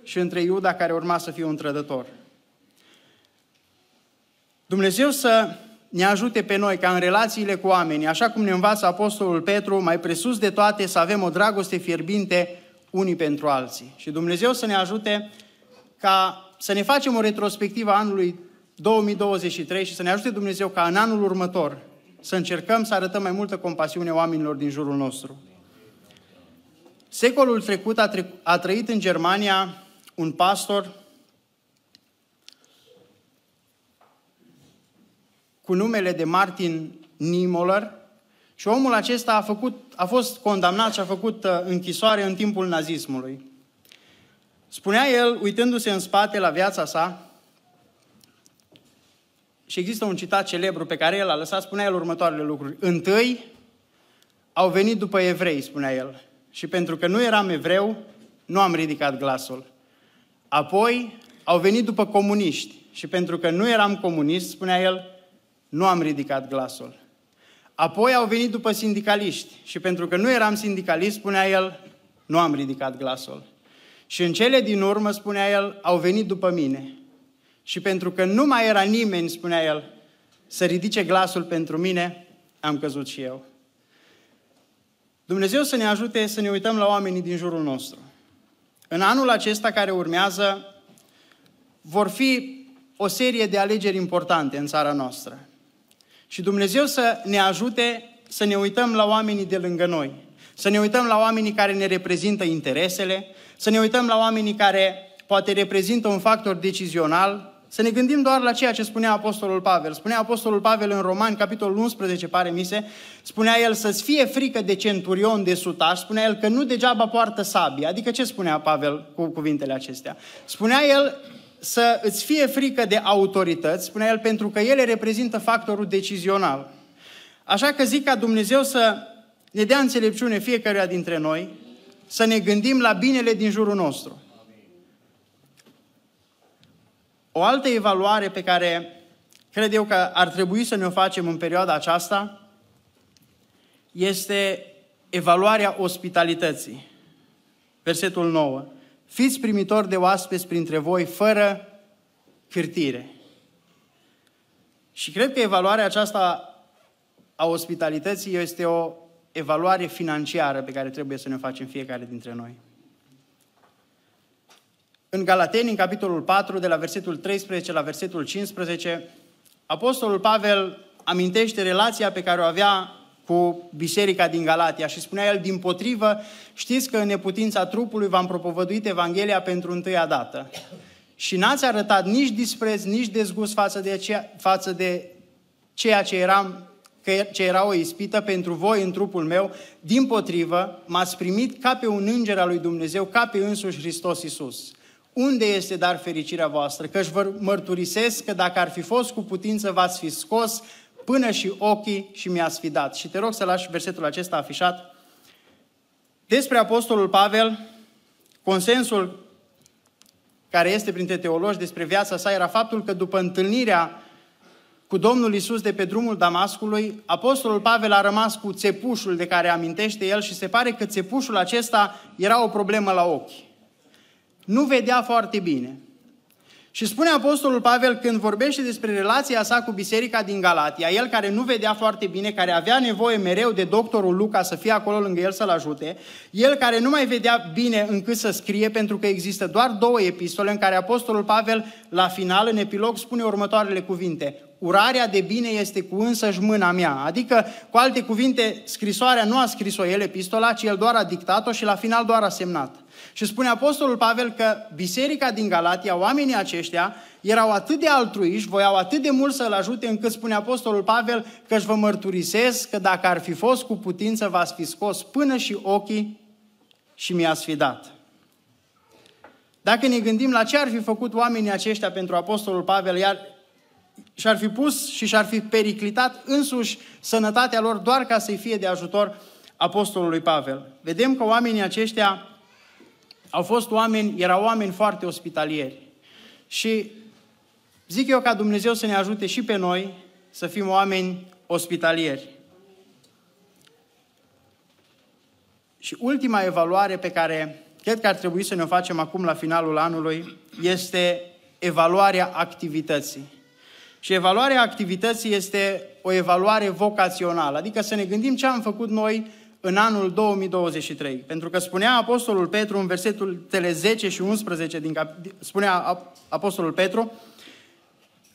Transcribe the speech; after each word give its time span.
și 0.03 0.19
între 0.19 0.41
Iuda, 0.41 0.73
care 0.73 0.93
urma 0.93 1.17
să 1.17 1.31
fie 1.31 1.43
un 1.43 1.55
trădător. 1.55 2.05
Dumnezeu 4.65 5.11
să 5.11 5.55
ne 5.95 6.03
ajute 6.03 6.43
pe 6.43 6.55
noi 6.55 6.77
ca 6.77 6.93
în 6.93 6.99
relațiile 6.99 7.55
cu 7.55 7.67
oamenii, 7.67 8.07
așa 8.07 8.29
cum 8.29 8.43
ne 8.43 8.51
învață 8.51 8.85
Apostolul 8.85 9.41
Petru, 9.41 9.83
mai 9.83 9.99
presus 9.99 10.37
de 10.37 10.49
toate 10.49 10.85
să 10.85 10.99
avem 10.99 11.23
o 11.23 11.29
dragoste 11.29 11.77
fierbinte 11.77 12.59
unii 12.89 13.15
pentru 13.15 13.47
alții. 13.47 13.93
Și 13.95 14.11
Dumnezeu 14.11 14.53
să 14.53 14.65
ne 14.65 14.75
ajute 14.75 15.29
ca 15.99 16.45
să 16.59 16.73
ne 16.73 16.81
facem 16.81 17.15
o 17.15 17.21
retrospectivă 17.21 17.91
a 17.91 17.97
anului 17.97 18.39
2023 18.75 19.85
și 19.85 19.95
să 19.95 20.03
ne 20.03 20.11
ajute 20.11 20.29
Dumnezeu 20.29 20.67
ca 20.67 20.83
în 20.83 20.95
anul 20.95 21.23
următor 21.23 21.77
să 22.21 22.35
încercăm 22.35 22.83
să 22.83 22.93
arătăm 22.93 23.21
mai 23.21 23.31
multă 23.31 23.57
compasiune 23.57 24.11
oamenilor 24.11 24.55
din 24.55 24.69
jurul 24.69 24.95
nostru. 24.95 25.37
Secolul 27.09 27.61
trecut 27.61 27.99
a, 27.99 28.07
tre- 28.07 28.33
a 28.43 28.57
trăit 28.57 28.89
în 28.89 28.99
Germania 28.99 29.83
un 30.15 30.31
pastor 30.31 30.91
cu 35.65 35.73
numele 35.73 36.11
de 36.11 36.23
Martin 36.23 36.99
Niemöller 37.17 37.91
și 38.55 38.67
omul 38.67 38.93
acesta 38.93 39.35
a, 39.35 39.41
făcut, 39.41 39.93
a 39.95 40.05
fost 40.05 40.37
condamnat 40.37 40.93
și 40.93 40.99
a 40.99 41.05
făcut 41.05 41.43
uh, 41.43 41.51
închisoare 41.65 42.23
în 42.23 42.35
timpul 42.35 42.67
nazismului. 42.67 43.51
Spunea 44.67 45.07
el, 45.09 45.39
uitându-se 45.41 45.91
în 45.91 45.99
spate 45.99 46.39
la 46.39 46.49
viața 46.49 46.85
sa, 46.85 47.25
și 49.65 49.79
există 49.79 50.05
un 50.05 50.15
citat 50.15 50.45
celebru 50.45 50.85
pe 50.85 50.97
care 50.97 51.17
el 51.17 51.29
a 51.29 51.35
lăsat, 51.35 51.61
spunea 51.61 51.85
el 51.85 51.93
următoarele 51.93 52.43
lucruri. 52.43 52.75
Întâi 52.79 53.45
au 54.53 54.69
venit 54.69 54.97
după 54.97 55.19
evrei, 55.19 55.61
spunea 55.61 55.95
el. 55.95 56.21
Și 56.49 56.67
pentru 56.67 56.97
că 56.97 57.07
nu 57.07 57.23
eram 57.23 57.49
evreu, 57.49 57.97
nu 58.45 58.59
am 58.59 58.75
ridicat 58.75 59.17
glasul. 59.17 59.65
Apoi 60.47 61.19
au 61.43 61.59
venit 61.59 61.85
după 61.85 62.05
comuniști. 62.05 62.75
Și 62.91 63.07
pentru 63.07 63.37
că 63.37 63.49
nu 63.49 63.69
eram 63.69 63.97
comunist, 63.97 64.49
spunea 64.49 64.81
el, 64.81 65.14
nu 65.75 65.85
am 65.85 66.01
ridicat 66.01 66.49
glasul. 66.49 66.99
Apoi 67.75 68.13
au 68.13 68.25
venit 68.25 68.51
după 68.51 68.71
sindicaliști 68.71 69.53
și 69.63 69.79
pentru 69.79 70.07
că 70.07 70.17
nu 70.17 70.31
eram 70.31 70.55
sindicalist, 70.55 71.15
spunea 71.15 71.49
el, 71.49 71.79
nu 72.25 72.39
am 72.39 72.53
ridicat 72.53 72.97
glasul. 72.97 73.43
Și 74.07 74.23
în 74.23 74.33
cele 74.33 74.61
din 74.61 74.81
urmă, 74.81 75.11
spunea 75.11 75.49
el, 75.49 75.79
au 75.81 75.97
venit 75.97 76.27
după 76.27 76.51
mine. 76.51 76.93
Și 77.63 77.79
pentru 77.79 78.11
că 78.11 78.25
nu 78.25 78.45
mai 78.45 78.67
era 78.67 78.81
nimeni, 78.81 79.29
spunea 79.29 79.63
el, 79.63 79.93
să 80.47 80.65
ridice 80.65 81.03
glasul 81.03 81.43
pentru 81.43 81.77
mine, 81.77 82.27
am 82.59 82.79
căzut 82.79 83.07
și 83.07 83.21
eu. 83.21 83.45
Dumnezeu 85.25 85.63
să 85.63 85.75
ne 85.75 85.85
ajute 85.85 86.27
să 86.27 86.41
ne 86.41 86.49
uităm 86.49 86.77
la 86.77 86.85
oamenii 86.85 87.21
din 87.21 87.37
jurul 87.37 87.63
nostru. 87.63 87.99
În 88.87 89.01
anul 89.01 89.29
acesta 89.29 89.71
care 89.71 89.91
urmează, 89.91 90.75
vor 91.81 92.09
fi 92.09 92.63
o 92.97 93.07
serie 93.07 93.45
de 93.45 93.57
alegeri 93.57 93.95
importante 93.95 94.57
în 94.57 94.67
țara 94.67 94.93
noastră. 94.93 95.49
Și 96.27 96.41
Dumnezeu 96.41 96.85
să 96.85 97.17
ne 97.23 97.39
ajute 97.39 98.09
să 98.29 98.45
ne 98.45 98.55
uităm 98.55 98.93
la 98.93 99.05
oamenii 99.05 99.45
de 99.45 99.57
lângă 99.57 99.85
noi, 99.85 100.11
să 100.53 100.69
ne 100.69 100.79
uităm 100.79 101.05
la 101.05 101.17
oamenii 101.17 101.51
care 101.51 101.73
ne 101.73 101.85
reprezintă 101.85 102.43
interesele, 102.43 103.27
să 103.57 103.69
ne 103.69 103.79
uităm 103.79 104.07
la 104.07 104.17
oamenii 104.17 104.53
care 104.53 104.95
poate 105.25 105.51
reprezintă 105.51 106.07
un 106.07 106.19
factor 106.19 106.55
decizional, 106.55 107.53
să 107.67 107.81
ne 107.81 107.89
gândim 107.89 108.21
doar 108.21 108.41
la 108.41 108.51
ceea 108.51 108.71
ce 108.71 108.83
spunea 108.83 109.11
Apostolul 109.11 109.61
Pavel. 109.61 109.93
Spunea 109.93 110.19
Apostolul 110.19 110.59
Pavel 110.59 110.91
în 110.91 111.01
Romani, 111.01 111.35
capitolul 111.35 111.77
11, 111.77 112.27
pare 112.27 112.49
mi 112.49 112.63
se, 112.63 112.83
spunea 113.21 113.59
el 113.59 113.73
să-ți 113.73 114.03
fie 114.03 114.25
frică 114.25 114.61
de 114.61 114.75
centurion, 114.75 115.43
de 115.43 115.53
sutaș, 115.53 115.99
spunea 115.99 116.23
el 116.23 116.33
că 116.33 116.47
nu 116.47 116.63
degeaba 116.63 117.07
poartă 117.07 117.41
sabie. 117.41 117.87
Adică 117.87 118.11
ce 118.11 118.23
spunea 118.23 118.59
Pavel 118.59 119.05
cu 119.15 119.25
cuvintele 119.25 119.73
acestea? 119.73 120.17
Spunea 120.45 120.79
el 120.89 121.17
să 121.65 121.99
îți 122.01 122.23
fie 122.23 122.45
frică 122.45 122.85
de 122.85 122.95
autorități, 122.95 123.85
spunea 123.85 124.09
el, 124.09 124.19
pentru 124.19 124.49
că 124.49 124.59
ele 124.59 124.83
reprezintă 124.83 125.37
factorul 125.37 125.87
decizional. 125.87 126.71
Așa 127.43 127.71
că 127.71 127.83
zic 127.83 128.03
ca 128.03 128.15
Dumnezeu 128.15 128.63
să 128.63 128.97
ne 129.51 129.63
dea 129.63 129.77
înțelepciune 129.77 130.39
fiecăruia 130.39 130.85
dintre 130.85 131.17
noi, 131.17 131.49
să 132.07 132.25
ne 132.25 132.39
gândim 132.39 132.79
la 132.79 132.93
binele 132.93 133.33
din 133.33 133.49
jurul 133.49 133.75
nostru. 133.75 134.21
O 137.31 137.43
altă 137.43 137.67
evaluare 137.67 138.29
pe 138.29 138.43
care 138.43 139.01
cred 139.51 139.73
eu 139.73 139.83
că 139.83 140.11
ar 140.13 140.27
trebui 140.27 140.63
să 140.63 140.75
ne 140.75 140.85
o 140.85 140.89
facem 140.89 141.27
în 141.27 141.37
perioada 141.37 141.73
aceasta 141.73 142.49
este 143.91 144.65
evaluarea 145.09 145.75
ospitalității. 145.79 146.91
Versetul 147.83 148.31
9. 148.31 148.65
Fiți 149.05 149.39
primitori 149.39 149.89
de 149.89 149.95
oaspeți 149.95 150.47
printre 150.47 150.77
voi 150.77 151.05
fără 151.05 151.67
cârtire. 152.49 153.09
Și 154.91 155.11
cred 155.11 155.33
că 155.33 155.39
evaluarea 155.39 155.85
aceasta 155.85 156.49
a 157.35 157.45
ospitalității 157.45 158.35
este 158.35 158.65
o 158.65 158.93
evaluare 159.31 159.85
financiară 159.85 160.61
pe 160.61 160.71
care 160.71 160.89
trebuie 160.89 161.17
să 161.17 161.29
ne 161.29 161.37
facem 161.37 161.65
fiecare 161.65 162.07
dintre 162.09 162.33
noi. 162.33 162.55
În 165.09 165.25
Galateni, 165.25 165.69
în 165.69 165.75
capitolul 165.75 166.21
4, 166.21 166.59
de 166.59 166.67
la 166.67 166.75
versetul 166.75 167.17
13 167.17 167.71
la 167.71 167.81
versetul 167.81 168.25
15, 168.25 169.09
Apostolul 169.65 170.19
Pavel 170.19 170.85
amintește 171.03 171.61
relația 171.61 172.11
pe 172.11 172.23
care 172.23 172.41
o 172.41 172.43
avea 172.43 172.91
cu 173.25 173.69
biserica 173.75 174.27
din 174.27 174.43
Galatia 174.43 174.87
și 174.87 174.99
spunea 174.99 175.25
el, 175.33 175.39
din 175.41 175.57
potrivă, 175.57 176.17
știți 176.53 176.89
că 176.89 176.97
în 176.97 177.07
neputința 177.07 177.65
trupului 177.65 178.07
v-am 178.07 178.27
propovăduit 178.27 178.85
Evanghelia 178.85 179.41
pentru 179.41 179.71
întâia 179.71 180.05
dată. 180.05 180.49
Și 181.15 181.37
n-ați 181.37 181.65
arătat 181.65 182.05
nici 182.05 182.29
dispreț, 182.29 182.83
nici 182.83 183.07
dezgust 183.07 183.53
față 183.53 183.79
de, 183.79 183.97
ceea, 183.97 184.33
față 184.37 184.71
de 184.71 185.09
ceea 185.73 186.03
ce 186.03 186.15
era, 186.15 186.69
ce 187.31 187.43
era 187.43 187.67
o 187.67 187.73
ispită 187.73 188.21
pentru 188.21 188.53
voi 188.53 188.83
în 188.83 188.91
trupul 188.91 189.23
meu. 189.23 189.51
Din 189.79 190.05
potrivă, 190.05 190.81
m-ați 190.85 191.17
primit 191.17 191.61
ca 191.61 191.75
pe 191.75 191.87
un 191.87 192.07
înger 192.07 192.37
al 192.37 192.47
lui 192.47 192.59
Dumnezeu, 192.59 193.05
ca 193.05 193.25
pe 193.25 193.37
însuși 193.37 193.79
Hristos 193.79 194.23
Iisus. 194.23 194.71
Unde 195.13 195.45
este 195.45 195.75
dar 195.75 195.97
fericirea 195.97 196.47
voastră? 196.47 196.87
Căci 196.87 197.05
vă 197.05 197.31
mărturisesc 197.37 198.23
că 198.23 198.33
dacă 198.33 198.59
ar 198.59 198.69
fi 198.69 198.81
fost 198.81 199.11
cu 199.11 199.23
putință, 199.23 199.71
v-ați 199.71 199.99
fi 199.99 200.09
scos 200.09 200.61
până 201.05 201.31
și 201.31 201.53
ochii 201.57 202.09
și 202.13 202.29
mi-ați 202.29 202.59
fi 202.59 202.69
dat. 202.69 202.95
Și 202.95 203.07
te 203.07 203.17
rog 203.17 203.33
să 203.33 203.43
lași 203.43 203.69
versetul 203.71 204.05
acesta 204.05 204.37
afișat. 204.37 204.95
Despre 206.25 206.57
Apostolul 206.57 207.09
Pavel, 207.09 207.59
consensul 208.43 209.23
care 210.49 210.71
este 210.71 210.91
printre 210.91 211.17
teologi 211.17 211.57
despre 211.57 211.85
viața 211.85 212.17
sa 212.17 212.31
era 212.31 212.47
faptul 212.47 212.83
că 212.83 212.93
după 212.93 213.19
întâlnirea 213.19 214.01
cu 214.87 214.97
Domnul 214.97 215.33
Isus 215.33 215.61
de 215.61 215.73
pe 215.73 215.85
drumul 215.85 216.17
Damascului, 216.17 217.01
Apostolul 217.05 217.59
Pavel 217.59 217.91
a 217.91 218.01
rămas 218.01 218.35
cu 218.35 218.53
țepușul 218.53 219.15
de 219.15 219.27
care 219.27 219.49
amintește 219.49 220.05
el 220.05 220.21
și 220.21 220.33
se 220.33 220.47
pare 220.47 220.71
că 220.71 220.85
țepușul 220.85 221.37
acesta 221.37 221.95
era 222.15 222.43
o 222.43 222.47
problemă 222.47 222.91
la 222.91 223.05
ochi. 223.05 223.31
Nu 224.45 224.63
vedea 224.63 225.01
foarte 225.01 225.39
bine. 225.39 225.77
Și 226.75 226.85
spune 226.85 227.09
Apostolul 227.09 227.61
Pavel 227.61 227.95
când 227.95 228.19
vorbește 228.19 228.61
despre 228.61 228.93
relația 228.93 229.43
sa 229.43 229.61
cu 229.61 229.71
biserica 229.71 230.23
din 230.23 230.41
Galatia, 230.41 230.89
el 230.89 231.07
care 231.07 231.29
nu 231.29 231.41
vedea 231.41 231.73
foarte 231.73 232.07
bine, 232.07 232.31
care 232.31 232.51
avea 232.51 232.79
nevoie 232.79 233.17
mereu 233.17 233.51
de 233.51 233.63
doctorul 233.63 234.15
Luca 234.15 234.41
să 234.41 234.55
fie 234.55 234.71
acolo 234.71 234.99
lângă 234.99 235.21
el 235.21 235.31
să-l 235.31 235.49
ajute, 235.49 235.97
el 236.31 236.55
care 236.55 236.79
nu 236.79 236.89
mai 236.89 237.05
vedea 237.05 237.51
bine 237.53 237.85
încât 237.89 238.17
să 238.17 238.31
scrie, 238.31 238.69
pentru 238.69 238.97
că 238.97 239.07
există 239.07 239.47
doar 239.47 239.69
două 239.69 240.01
epistole 240.01 240.51
în 240.51 240.57
care 240.57 240.75
Apostolul 240.75 241.23
Pavel, 241.23 241.65
la 241.89 242.07
final, 242.07 242.47
în 242.51 242.57
epilog, 242.57 242.97
spune 242.97 243.23
următoarele 243.23 243.81
cuvinte. 243.81 244.39
Urarea 244.65 245.07
de 245.07 245.21
bine 245.21 245.47
este 245.47 245.81
cu 245.81 245.99
însăși 245.99 246.39
mâna 246.39 246.71
mea. 246.71 246.95
Adică, 246.95 247.45
cu 247.69 247.77
alte 247.77 248.01
cuvinte, 248.01 248.61
scrisoarea 248.63 249.25
nu 249.25 249.37
a 249.37 249.45
scris-o 249.45 249.85
el, 249.85 250.01
epistola, 250.01 250.53
ci 250.53 250.63
el 250.63 250.75
doar 250.75 250.95
a 250.95 251.03
dictat-o 251.03 251.51
și 251.51 251.63
la 251.63 251.75
final 251.75 252.05
doar 252.05 252.23
a 252.23 252.29
semnat. 252.29 252.75
Și 253.13 253.25
spune 253.25 253.47
Apostolul 253.47 253.97
Pavel 253.97 254.31
că 254.31 254.55
biserica 254.75 255.31
din 255.31 255.49
Galatia, 255.49 255.97
oamenii 255.97 256.35
aceștia, 256.35 256.95
erau 257.21 257.51
atât 257.51 257.79
de 257.79 257.87
altruiști, 257.87 258.49
voiau 258.49 258.75
atât 258.75 259.01
de 259.01 259.09
mult 259.09 259.33
să-l 259.33 259.51
ajute, 259.51 259.87
încât 259.87 260.11
spune 260.11 260.33
Apostolul 260.33 260.83
Pavel 260.83 261.25
că 261.47 261.55
își 261.55 261.65
vă 261.65 261.75
mărturisesc 261.75 262.69
că 262.69 262.79
dacă 262.79 263.07
ar 263.07 263.19
fi 263.19 263.33
fost 263.33 263.63
cu 263.63 263.75
putință, 263.75 264.27
v-ați 264.27 264.53
fi 264.53 264.63
scos 264.63 265.03
până 265.03 265.37
și 265.37 265.57
ochii 265.61 266.19
și 266.95 267.13
mi-ați 267.13 267.43
fi 267.43 267.55
dat. 267.55 267.91
Dacă 269.61 269.87
ne 269.87 269.99
gândim 269.99 270.31
la 270.31 270.43
ce 270.43 270.57
ar 270.57 270.67
fi 270.67 270.79
făcut 270.79 271.13
oamenii 271.13 271.51
aceștia 271.51 271.91
pentru 271.91 272.15
Apostolul 272.15 272.61
Pavel, 272.61 272.97
iar 272.97 273.17
și-ar 274.13 274.37
fi 274.37 274.47
pus 274.47 274.89
și 274.89 275.05
și-ar 275.05 275.25
fi 275.25 275.41
periclitat 275.41 276.21
însuși 276.25 276.77
sănătatea 276.99 277.61
lor 277.61 277.75
doar 277.75 278.05
ca 278.05 278.19
să-i 278.19 278.37
fie 278.37 278.57
de 278.57 278.67
ajutor 278.67 279.17
Apostolului 279.57 280.19
Pavel. 280.19 280.71
Vedem 280.81 281.15
că 281.15 281.23
oamenii 281.23 281.61
aceștia 281.61 282.27
au 283.29 283.43
fost 283.43 283.71
oameni, 283.71 284.21
erau 284.21 284.43
oameni 284.43 284.71
foarte 284.71 285.05
ospitalieri. 285.05 285.75
Și 286.47 286.91
zic 287.87 288.07
eu 288.07 288.21
ca 288.21 288.33
Dumnezeu 288.33 288.73
să 288.73 288.85
ne 288.85 288.95
ajute 288.95 289.25
și 289.25 289.43
pe 289.43 289.55
noi 289.55 289.93
să 290.29 290.47
fim 290.47 290.69
oameni 290.69 291.25
ospitalieri. 291.45 292.29
Și 295.77 295.97
ultima 295.99 296.41
evaluare 296.41 296.97
pe 296.97 297.09
care 297.09 297.63
cred 297.83 297.99
că 297.99 298.07
ar 298.07 298.15
trebui 298.15 298.43
să 298.43 298.55
ne 298.55 298.63
o 298.63 298.67
facem 298.67 298.99
acum 298.99 299.23
la 299.23 299.33
finalul 299.33 299.77
anului 299.77 300.37
este 300.61 301.21
evaluarea 301.59 302.31
activității. 302.33 303.34
Și 304.05 304.13
evaluarea 304.13 304.61
activității 304.61 305.33
este 305.33 305.89
o 306.01 306.11
evaluare 306.11 306.69
vocațională, 306.69 307.57
adică 307.57 307.81
să 307.81 307.95
ne 307.95 308.05
gândim 308.05 308.35
ce 308.35 308.45
am 308.45 308.61
făcut 308.61 308.89
noi 308.89 309.27
în 309.59 309.77
anul 309.77 310.11
2023. 310.11 311.15
Pentru 311.15 311.49
că 311.49 311.59
spunea 311.59 311.91
Apostolul 311.91 312.47
Petru 312.47 312.77
în 312.77 312.87
versetul 312.87 313.47
10 313.71 314.09
și 314.09 314.21
11, 314.21 314.79
din 314.79 314.93
cap- 314.93 315.15
spunea 315.39 315.99
Apostolul 316.29 316.71
Petru, 316.71 317.11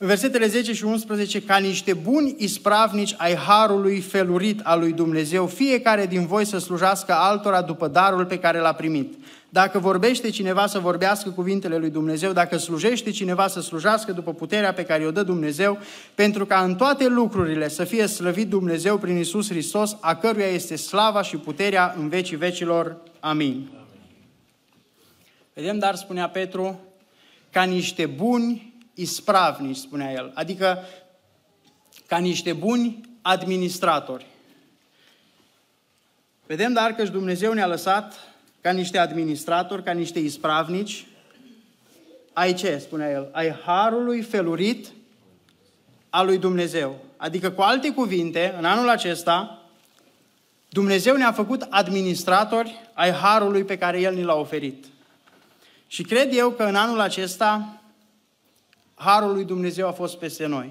în 0.02 0.06
versetele 0.06 0.46
10 0.46 0.72
și 0.72 0.84
11, 0.84 1.42
ca 1.42 1.56
niște 1.56 1.94
buni 1.94 2.34
ispravnici 2.38 3.14
ai 3.16 3.34
harului 3.34 4.00
felurit 4.00 4.60
al 4.60 4.78
lui 4.78 4.92
Dumnezeu, 4.92 5.46
fiecare 5.46 6.06
din 6.06 6.26
voi 6.26 6.44
să 6.44 6.58
slujească 6.58 7.12
altora 7.12 7.62
după 7.62 7.88
darul 7.88 8.26
pe 8.26 8.38
care 8.38 8.58
l-a 8.58 8.72
primit. 8.72 9.14
Dacă 9.48 9.78
vorbește 9.78 10.30
cineva 10.30 10.66
să 10.66 10.78
vorbească 10.78 11.30
cuvintele 11.30 11.76
lui 11.76 11.90
Dumnezeu, 11.90 12.32
dacă 12.32 12.56
slujește 12.56 13.10
cineva 13.10 13.48
să 13.48 13.60
slujească 13.60 14.12
după 14.12 14.32
puterea 14.32 14.72
pe 14.72 14.84
care 14.84 15.06
o 15.06 15.10
dă 15.10 15.22
Dumnezeu, 15.22 15.78
pentru 16.14 16.46
ca 16.46 16.62
în 16.62 16.74
toate 16.74 17.08
lucrurile 17.08 17.68
să 17.68 17.84
fie 17.84 18.06
slăvit 18.06 18.48
Dumnezeu 18.48 18.98
prin 18.98 19.16
Isus 19.16 19.48
Hristos, 19.48 19.96
a 20.00 20.14
căruia 20.14 20.46
este 20.46 20.76
slava 20.76 21.22
și 21.22 21.36
puterea 21.36 21.94
în 21.98 22.08
vecii 22.08 22.36
vecilor. 22.36 22.96
Amin. 23.20 23.70
Vedem, 25.54 25.78
dar 25.78 25.94
spunea 25.94 26.28
Petru, 26.28 26.80
ca 27.50 27.62
niște 27.62 28.06
buni 28.06 28.69
ispravnici, 28.94 29.76
spunea 29.76 30.12
el, 30.12 30.31
adică 30.35 30.79
ca 32.07 32.18
niște 32.18 32.53
buni 32.53 33.00
administratori. 33.22 34.26
Vedem, 36.46 36.72
dar 36.72 36.92
că 36.92 37.03
Dumnezeu 37.03 37.53
ne-a 37.53 37.66
lăsat 37.66 38.14
ca 38.61 38.70
niște 38.70 38.98
administratori, 38.98 39.83
ca 39.83 39.92
niște 39.92 40.18
ispravnici, 40.18 41.07
ai 42.33 42.55
ce, 42.55 42.79
spunea 42.79 43.11
el, 43.11 43.29
ai 43.33 43.50
harului 43.50 44.22
felurit 44.22 44.87
al 46.11 46.26
lui 46.26 46.38
Dumnezeu. 46.38 47.05
Adică, 47.16 47.50
cu 47.50 47.61
alte 47.61 47.92
cuvinte, 47.92 48.55
în 48.59 48.64
anul 48.64 48.88
acesta, 48.88 49.62
Dumnezeu 50.68 51.16
ne-a 51.16 51.33
făcut 51.33 51.66
administratori 51.68 52.81
ai 52.92 53.11
harului 53.11 53.64
pe 53.64 53.79
care 53.79 54.00
El 54.00 54.14
ni 54.14 54.22
l-a 54.22 54.35
oferit. 54.35 54.85
Și 55.87 56.03
cred 56.03 56.35
eu 56.35 56.50
că 56.50 56.62
în 56.62 56.74
anul 56.74 57.00
acesta, 57.00 57.79
harul 59.02 59.32
lui 59.32 59.44
Dumnezeu 59.44 59.86
a 59.88 59.92
fost 59.92 60.16
peste 60.16 60.46
noi. 60.46 60.70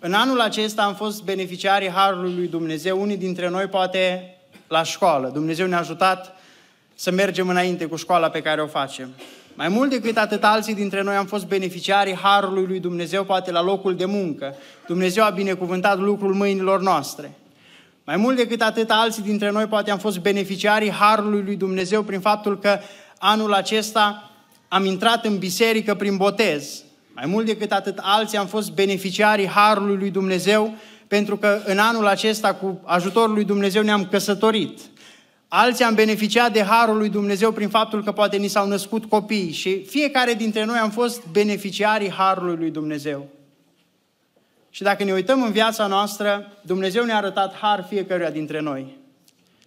În 0.00 0.12
anul 0.12 0.40
acesta 0.40 0.82
am 0.82 0.94
fost 0.94 1.22
beneficiarii 1.22 1.88
harului 1.88 2.34
lui 2.34 2.48
Dumnezeu, 2.48 3.00
unii 3.00 3.16
dintre 3.16 3.48
noi 3.48 3.66
poate 3.66 4.34
la 4.68 4.82
școală. 4.82 5.28
Dumnezeu 5.28 5.66
ne-a 5.66 5.78
ajutat 5.78 6.36
să 6.94 7.10
mergem 7.10 7.48
înainte 7.48 7.86
cu 7.86 7.96
școala 7.96 8.28
pe 8.28 8.42
care 8.42 8.62
o 8.62 8.66
facem. 8.66 9.08
Mai 9.54 9.68
mult 9.68 9.90
decât 9.90 10.16
atât, 10.16 10.44
alții 10.44 10.74
dintre 10.74 11.02
noi 11.02 11.14
am 11.14 11.26
fost 11.26 11.46
beneficiarii 11.46 12.16
Harului 12.16 12.66
lui 12.66 12.80
Dumnezeu, 12.80 13.24
poate 13.24 13.50
la 13.50 13.62
locul 13.62 13.96
de 13.96 14.04
muncă. 14.04 14.54
Dumnezeu 14.86 15.24
a 15.24 15.30
binecuvântat 15.30 15.98
lucrul 15.98 16.34
mâinilor 16.34 16.80
noastre. 16.80 17.32
Mai 18.04 18.16
mult 18.16 18.36
decât 18.36 18.62
atât, 18.62 18.90
alții 18.90 19.22
dintre 19.22 19.50
noi 19.50 19.66
poate 19.66 19.90
am 19.90 19.98
fost 19.98 20.18
beneficiarii 20.18 20.90
Harului 20.90 21.42
lui 21.42 21.56
Dumnezeu 21.56 22.02
prin 22.02 22.20
faptul 22.20 22.58
că 22.58 22.78
anul 23.18 23.52
acesta 23.52 24.30
am 24.68 24.84
intrat 24.84 25.24
în 25.24 25.38
biserică 25.38 25.94
prin 25.94 26.16
botez. 26.16 26.84
Mai 27.14 27.26
mult 27.26 27.46
decât 27.46 27.72
atât, 27.72 27.98
alții 28.02 28.38
am 28.38 28.46
fost 28.46 28.72
beneficiarii 28.72 29.48
Harului 29.48 29.96
lui 29.96 30.10
Dumnezeu 30.10 30.74
pentru 31.06 31.36
că 31.36 31.60
în 31.64 31.78
anul 31.78 32.06
acesta, 32.06 32.54
cu 32.54 32.80
ajutorul 32.84 33.34
lui 33.34 33.44
Dumnezeu, 33.44 33.82
ne-am 33.82 34.06
căsătorit. 34.06 34.80
Alții 35.48 35.84
am 35.84 35.94
beneficiat 35.94 36.52
de 36.52 36.62
harul 36.62 36.96
lui 36.96 37.08
Dumnezeu 37.08 37.52
prin 37.52 37.68
faptul 37.68 38.02
că 38.02 38.12
poate 38.12 38.36
ni 38.36 38.48
s-au 38.48 38.68
născut 38.68 39.04
copii 39.04 39.52
și 39.52 39.84
fiecare 39.84 40.32
dintre 40.32 40.64
noi 40.64 40.78
am 40.78 40.90
fost 40.90 41.22
beneficiarii 41.32 42.10
harului 42.10 42.56
lui 42.56 42.70
Dumnezeu. 42.70 43.28
Și 44.70 44.82
dacă 44.82 45.04
ne 45.04 45.12
uităm 45.12 45.42
în 45.42 45.52
viața 45.52 45.86
noastră, 45.86 46.52
Dumnezeu 46.62 47.04
ne-a 47.04 47.16
arătat 47.16 47.54
har 47.54 47.86
fiecăruia 47.88 48.30
dintre 48.30 48.60
noi. 48.60 48.96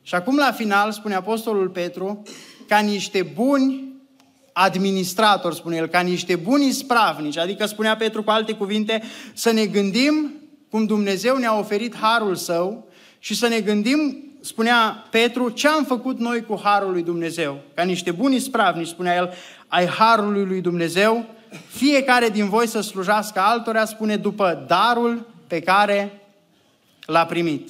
Și 0.02 0.16
acum 0.16 0.38
la 0.38 0.52
final 0.52 0.92
spune 0.92 1.16
Apostolul 1.16 1.70
Petru, 1.70 2.24
ca 2.68 2.80
niște 2.80 3.32
buni 3.34 3.84
administratori, 4.58 5.56
spune 5.56 5.76
el, 5.76 5.88
ca 5.88 6.00
niște 6.00 6.36
buni 6.36 6.72
spravnici, 6.72 7.38
adică 7.38 7.66
spunea 7.66 7.96
Petru 7.96 8.24
cu 8.24 8.30
alte 8.30 8.54
cuvinte, 8.54 9.04
să 9.34 9.52
ne 9.52 9.66
gândim 9.66 10.34
cum 10.70 10.86
Dumnezeu 10.86 11.38
ne-a 11.38 11.58
oferit 11.58 11.96
harul 11.96 12.36
său 12.36 12.88
și 13.20 13.36
să 13.36 13.48
ne 13.48 13.60
gândim 13.60 14.24
spunea 14.42 15.06
Petru, 15.10 15.50
ce 15.50 15.68
am 15.68 15.84
făcut 15.84 16.20
noi 16.20 16.44
cu 16.46 16.60
harul 16.64 16.92
lui 16.92 17.04
Dumnezeu? 17.04 17.62
Ca 17.74 17.84
niște 17.84 18.12
buni 18.12 18.40
spravnici, 18.40 18.88
spunea 18.88 19.16
el, 19.16 19.34
ai 19.68 19.86
harului 19.86 20.46
lui 20.46 20.62
Dumnezeu, 20.62 21.26
fiecare 21.68 22.30
din 22.30 22.50
voi 22.50 22.68
să 22.68 22.82
slujească 22.82 23.40
altora, 23.40 23.86
spune, 23.86 24.18
după 24.18 24.66
darul 24.68 25.28
pe 25.48 25.60
care 25.60 26.22
l-a 27.06 27.26
primit. 27.26 27.70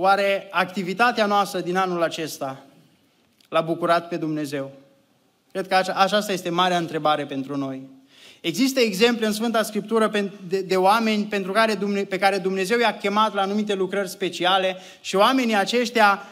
Oare 0.00 0.48
activitatea 0.50 1.26
noastră 1.26 1.60
din 1.60 1.76
anul 1.76 2.02
acesta 2.02 2.62
l-a 3.48 3.60
bucurat 3.60 4.08
pe 4.08 4.16
Dumnezeu? 4.16 4.70
Cred 5.52 5.68
că 5.68 5.92
aceasta 5.94 6.32
este 6.32 6.50
marea 6.50 6.76
întrebare 6.76 7.26
pentru 7.26 7.56
noi. 7.56 7.82
Există 8.40 8.80
exemple 8.80 9.26
în 9.26 9.32
Sfânta 9.32 9.62
Scriptură 9.62 10.10
de, 10.48 10.60
de 10.60 10.76
oameni 10.76 11.24
pentru 11.24 11.52
care, 11.52 11.78
pe 12.08 12.18
care 12.18 12.38
Dumnezeu 12.38 12.78
i-a 12.78 12.96
chemat 12.96 13.34
la 13.34 13.40
anumite 13.42 13.74
lucrări 13.74 14.08
speciale 14.08 14.76
și 15.00 15.16
oamenii 15.16 15.56
aceștia 15.56 16.22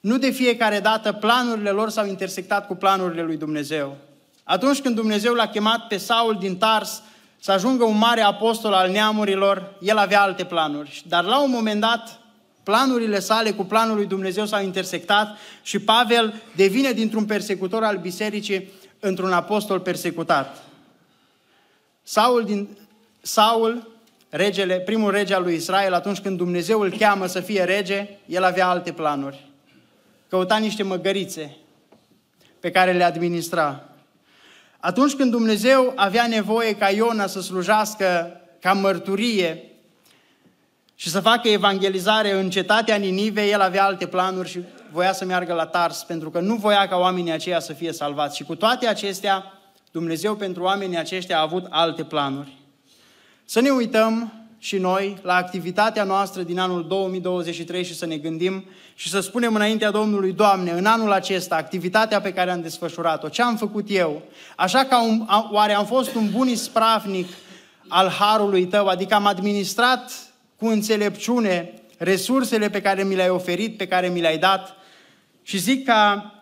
nu 0.00 0.18
de 0.18 0.30
fiecare 0.30 0.80
dată 0.80 1.12
planurile 1.12 1.70
lor 1.70 1.90
s-au 1.90 2.06
intersectat 2.06 2.66
cu 2.66 2.74
planurile 2.74 3.22
lui 3.22 3.36
Dumnezeu. 3.36 3.96
Atunci 4.44 4.80
când 4.80 4.94
Dumnezeu 4.94 5.34
l-a 5.34 5.48
chemat 5.48 5.86
pe 5.86 5.96
Saul 5.96 6.36
din 6.40 6.56
Tars 6.56 7.02
să 7.40 7.52
ajungă 7.52 7.84
un 7.84 7.98
mare 7.98 8.20
apostol 8.20 8.72
al 8.72 8.90
neamurilor, 8.90 9.74
el 9.80 9.96
avea 9.96 10.22
alte 10.22 10.44
planuri. 10.44 11.02
Dar 11.08 11.24
la 11.24 11.42
un 11.42 11.50
moment 11.50 11.80
dat, 11.80 12.20
planurile 12.68 13.18
sale 13.18 13.50
cu 13.50 13.64
planul 13.64 13.96
lui 13.96 14.06
Dumnezeu 14.06 14.46
s-au 14.46 14.62
intersectat 14.62 15.36
și 15.62 15.78
Pavel 15.78 16.42
devine 16.56 16.92
dintr-un 16.92 17.24
persecutor 17.24 17.82
al 17.82 17.96
bisericii 17.96 18.72
într-un 19.00 19.32
apostol 19.32 19.80
persecutat. 19.80 20.62
Saul, 22.02 22.44
din, 22.44 22.68
Saul 23.20 23.88
regele, 24.28 24.80
primul 24.80 25.10
rege 25.10 25.34
al 25.34 25.42
lui 25.42 25.54
Israel, 25.54 25.94
atunci 25.94 26.18
când 26.18 26.36
Dumnezeu 26.36 26.80
îl 26.80 26.96
cheamă 26.98 27.26
să 27.26 27.40
fie 27.40 27.64
rege, 27.64 28.08
el 28.26 28.44
avea 28.44 28.68
alte 28.68 28.92
planuri. 28.92 29.50
Căuta 30.28 30.56
niște 30.56 30.82
măgărițe 30.82 31.56
pe 32.60 32.70
care 32.70 32.92
le 32.92 33.04
administra. 33.04 33.88
Atunci 34.80 35.14
când 35.14 35.30
Dumnezeu 35.30 35.92
avea 35.96 36.26
nevoie 36.26 36.74
ca 36.74 36.90
Iona 36.90 37.26
să 37.26 37.40
slujească 37.40 38.40
ca 38.60 38.72
mărturie 38.72 39.62
și 41.00 41.08
să 41.08 41.20
facă 41.20 41.48
evangelizare 41.48 42.32
în 42.32 42.50
cetatea 42.50 42.96
Ninive, 42.96 43.48
el 43.48 43.60
avea 43.60 43.84
alte 43.84 44.06
planuri 44.06 44.48
și 44.48 44.60
voia 44.92 45.12
să 45.12 45.24
meargă 45.24 45.52
la 45.52 45.66
Tars, 45.66 46.02
pentru 46.02 46.30
că 46.30 46.40
nu 46.40 46.54
voia 46.54 46.88
ca 46.88 46.96
oamenii 46.96 47.32
aceia 47.32 47.60
să 47.60 47.72
fie 47.72 47.92
salvați. 47.92 48.36
Și 48.36 48.44
cu 48.44 48.54
toate 48.54 48.86
acestea, 48.86 49.52
Dumnezeu 49.90 50.34
pentru 50.36 50.62
oamenii 50.62 50.98
aceștia 50.98 51.38
a 51.38 51.42
avut 51.42 51.66
alte 51.70 52.04
planuri. 52.04 52.56
Să 53.44 53.60
ne 53.60 53.70
uităm 53.70 54.32
și 54.58 54.78
noi 54.78 55.18
la 55.22 55.34
activitatea 55.34 56.04
noastră 56.04 56.42
din 56.42 56.58
anul 56.58 56.86
2023 56.86 57.84
și 57.84 57.96
să 57.96 58.06
ne 58.06 58.16
gândim 58.16 58.64
și 58.94 59.08
să 59.08 59.20
spunem 59.20 59.54
înaintea 59.54 59.90
Domnului, 59.90 60.32
Doamne, 60.32 60.70
în 60.70 60.86
anul 60.86 61.12
acesta, 61.12 61.56
activitatea 61.56 62.20
pe 62.20 62.32
care 62.32 62.50
am 62.50 62.60
desfășurat-o, 62.60 63.28
ce 63.28 63.42
am 63.42 63.56
făcut 63.56 63.86
eu, 63.88 64.22
așa 64.56 64.84
ca 64.84 65.02
un, 65.02 65.26
oare 65.50 65.74
am 65.74 65.86
fost 65.86 66.14
un 66.14 66.30
bun 66.30 66.48
ispravnic 66.48 67.28
al 67.88 68.08
harului 68.08 68.66
Tău, 68.66 68.86
adică 68.86 69.14
am 69.14 69.26
administrat 69.26 70.27
cu 70.58 70.66
înțelepciune 70.66 71.72
resursele 71.98 72.70
pe 72.70 72.80
care 72.80 73.04
mi 73.04 73.14
le-ai 73.14 73.28
oferit, 73.28 73.76
pe 73.76 73.86
care 73.86 74.08
mi 74.08 74.20
le-ai 74.20 74.38
dat 74.38 74.76
și 75.42 75.58
zic 75.58 75.84
ca 75.84 76.32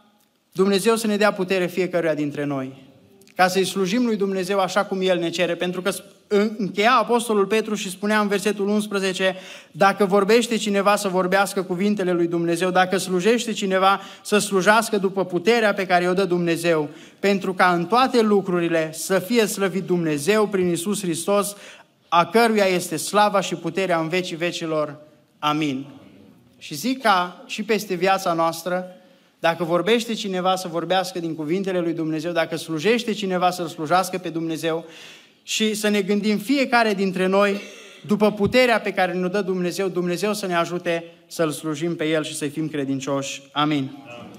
Dumnezeu 0.52 0.96
să 0.96 1.06
ne 1.06 1.16
dea 1.16 1.32
putere 1.32 1.66
fiecăruia 1.66 2.14
dintre 2.14 2.44
noi 2.44 2.84
ca 3.36 3.48
să-i 3.48 3.64
slujim 3.64 4.04
lui 4.04 4.16
Dumnezeu 4.16 4.58
așa 4.58 4.84
cum 4.84 5.00
El 5.00 5.18
ne 5.18 5.30
cere. 5.30 5.54
Pentru 5.54 5.82
că 5.82 5.90
încheia 6.58 6.92
Apostolul 6.92 7.46
Petru 7.46 7.74
și 7.74 7.90
spunea 7.90 8.20
în 8.20 8.28
versetul 8.28 8.68
11, 8.68 9.36
dacă 9.70 10.04
vorbește 10.04 10.56
cineva 10.56 10.96
să 10.96 11.08
vorbească 11.08 11.62
cuvintele 11.62 12.12
lui 12.12 12.26
Dumnezeu, 12.26 12.70
dacă 12.70 12.96
slujește 12.96 13.52
cineva 13.52 14.00
să 14.22 14.38
slujească 14.38 14.98
după 14.98 15.24
puterea 15.24 15.74
pe 15.74 15.86
care 15.86 16.08
o 16.08 16.12
dă 16.12 16.24
Dumnezeu, 16.24 16.88
pentru 17.20 17.54
ca 17.54 17.72
în 17.72 17.84
toate 17.84 18.22
lucrurile 18.22 18.90
să 18.92 19.18
fie 19.18 19.46
slăvit 19.46 19.84
Dumnezeu 19.84 20.46
prin 20.46 20.68
Isus 20.68 21.00
Hristos, 21.00 21.56
a 22.08 22.26
căruia 22.26 22.64
este 22.64 22.96
slava 22.96 23.40
și 23.40 23.54
puterea 23.54 23.98
în 23.98 24.08
vecii 24.08 24.36
vecilor. 24.36 24.96
Amin. 25.38 25.86
Și 26.58 26.74
zic 26.74 27.02
ca 27.02 27.44
și 27.46 27.62
peste 27.62 27.94
viața 27.94 28.32
noastră, 28.32 28.86
dacă 29.38 29.64
vorbește 29.64 30.14
cineva 30.14 30.56
să 30.56 30.68
vorbească 30.68 31.18
din 31.18 31.34
cuvintele 31.34 31.80
lui 31.80 31.92
Dumnezeu, 31.92 32.32
dacă 32.32 32.56
slujește 32.56 33.12
cineva 33.12 33.50
să-L 33.50 33.66
slujească 33.66 34.18
pe 34.18 34.28
Dumnezeu 34.28 34.84
și 35.42 35.74
să 35.74 35.88
ne 35.88 36.02
gândim 36.02 36.38
fiecare 36.38 36.94
dintre 36.94 37.26
noi 37.26 37.60
după 38.06 38.32
puterea 38.32 38.80
pe 38.80 38.92
care 38.92 39.12
ne 39.12 39.28
dă 39.28 39.40
Dumnezeu, 39.40 39.88
Dumnezeu 39.88 40.34
să 40.34 40.46
ne 40.46 40.56
ajute 40.56 41.04
să-L 41.26 41.50
slujim 41.50 41.96
pe 41.96 42.04
El 42.04 42.24
și 42.24 42.36
să-i 42.36 42.48
fim 42.48 42.68
credincioși. 42.68 43.42
Amin. 43.52 43.90
Amin. 44.20 44.35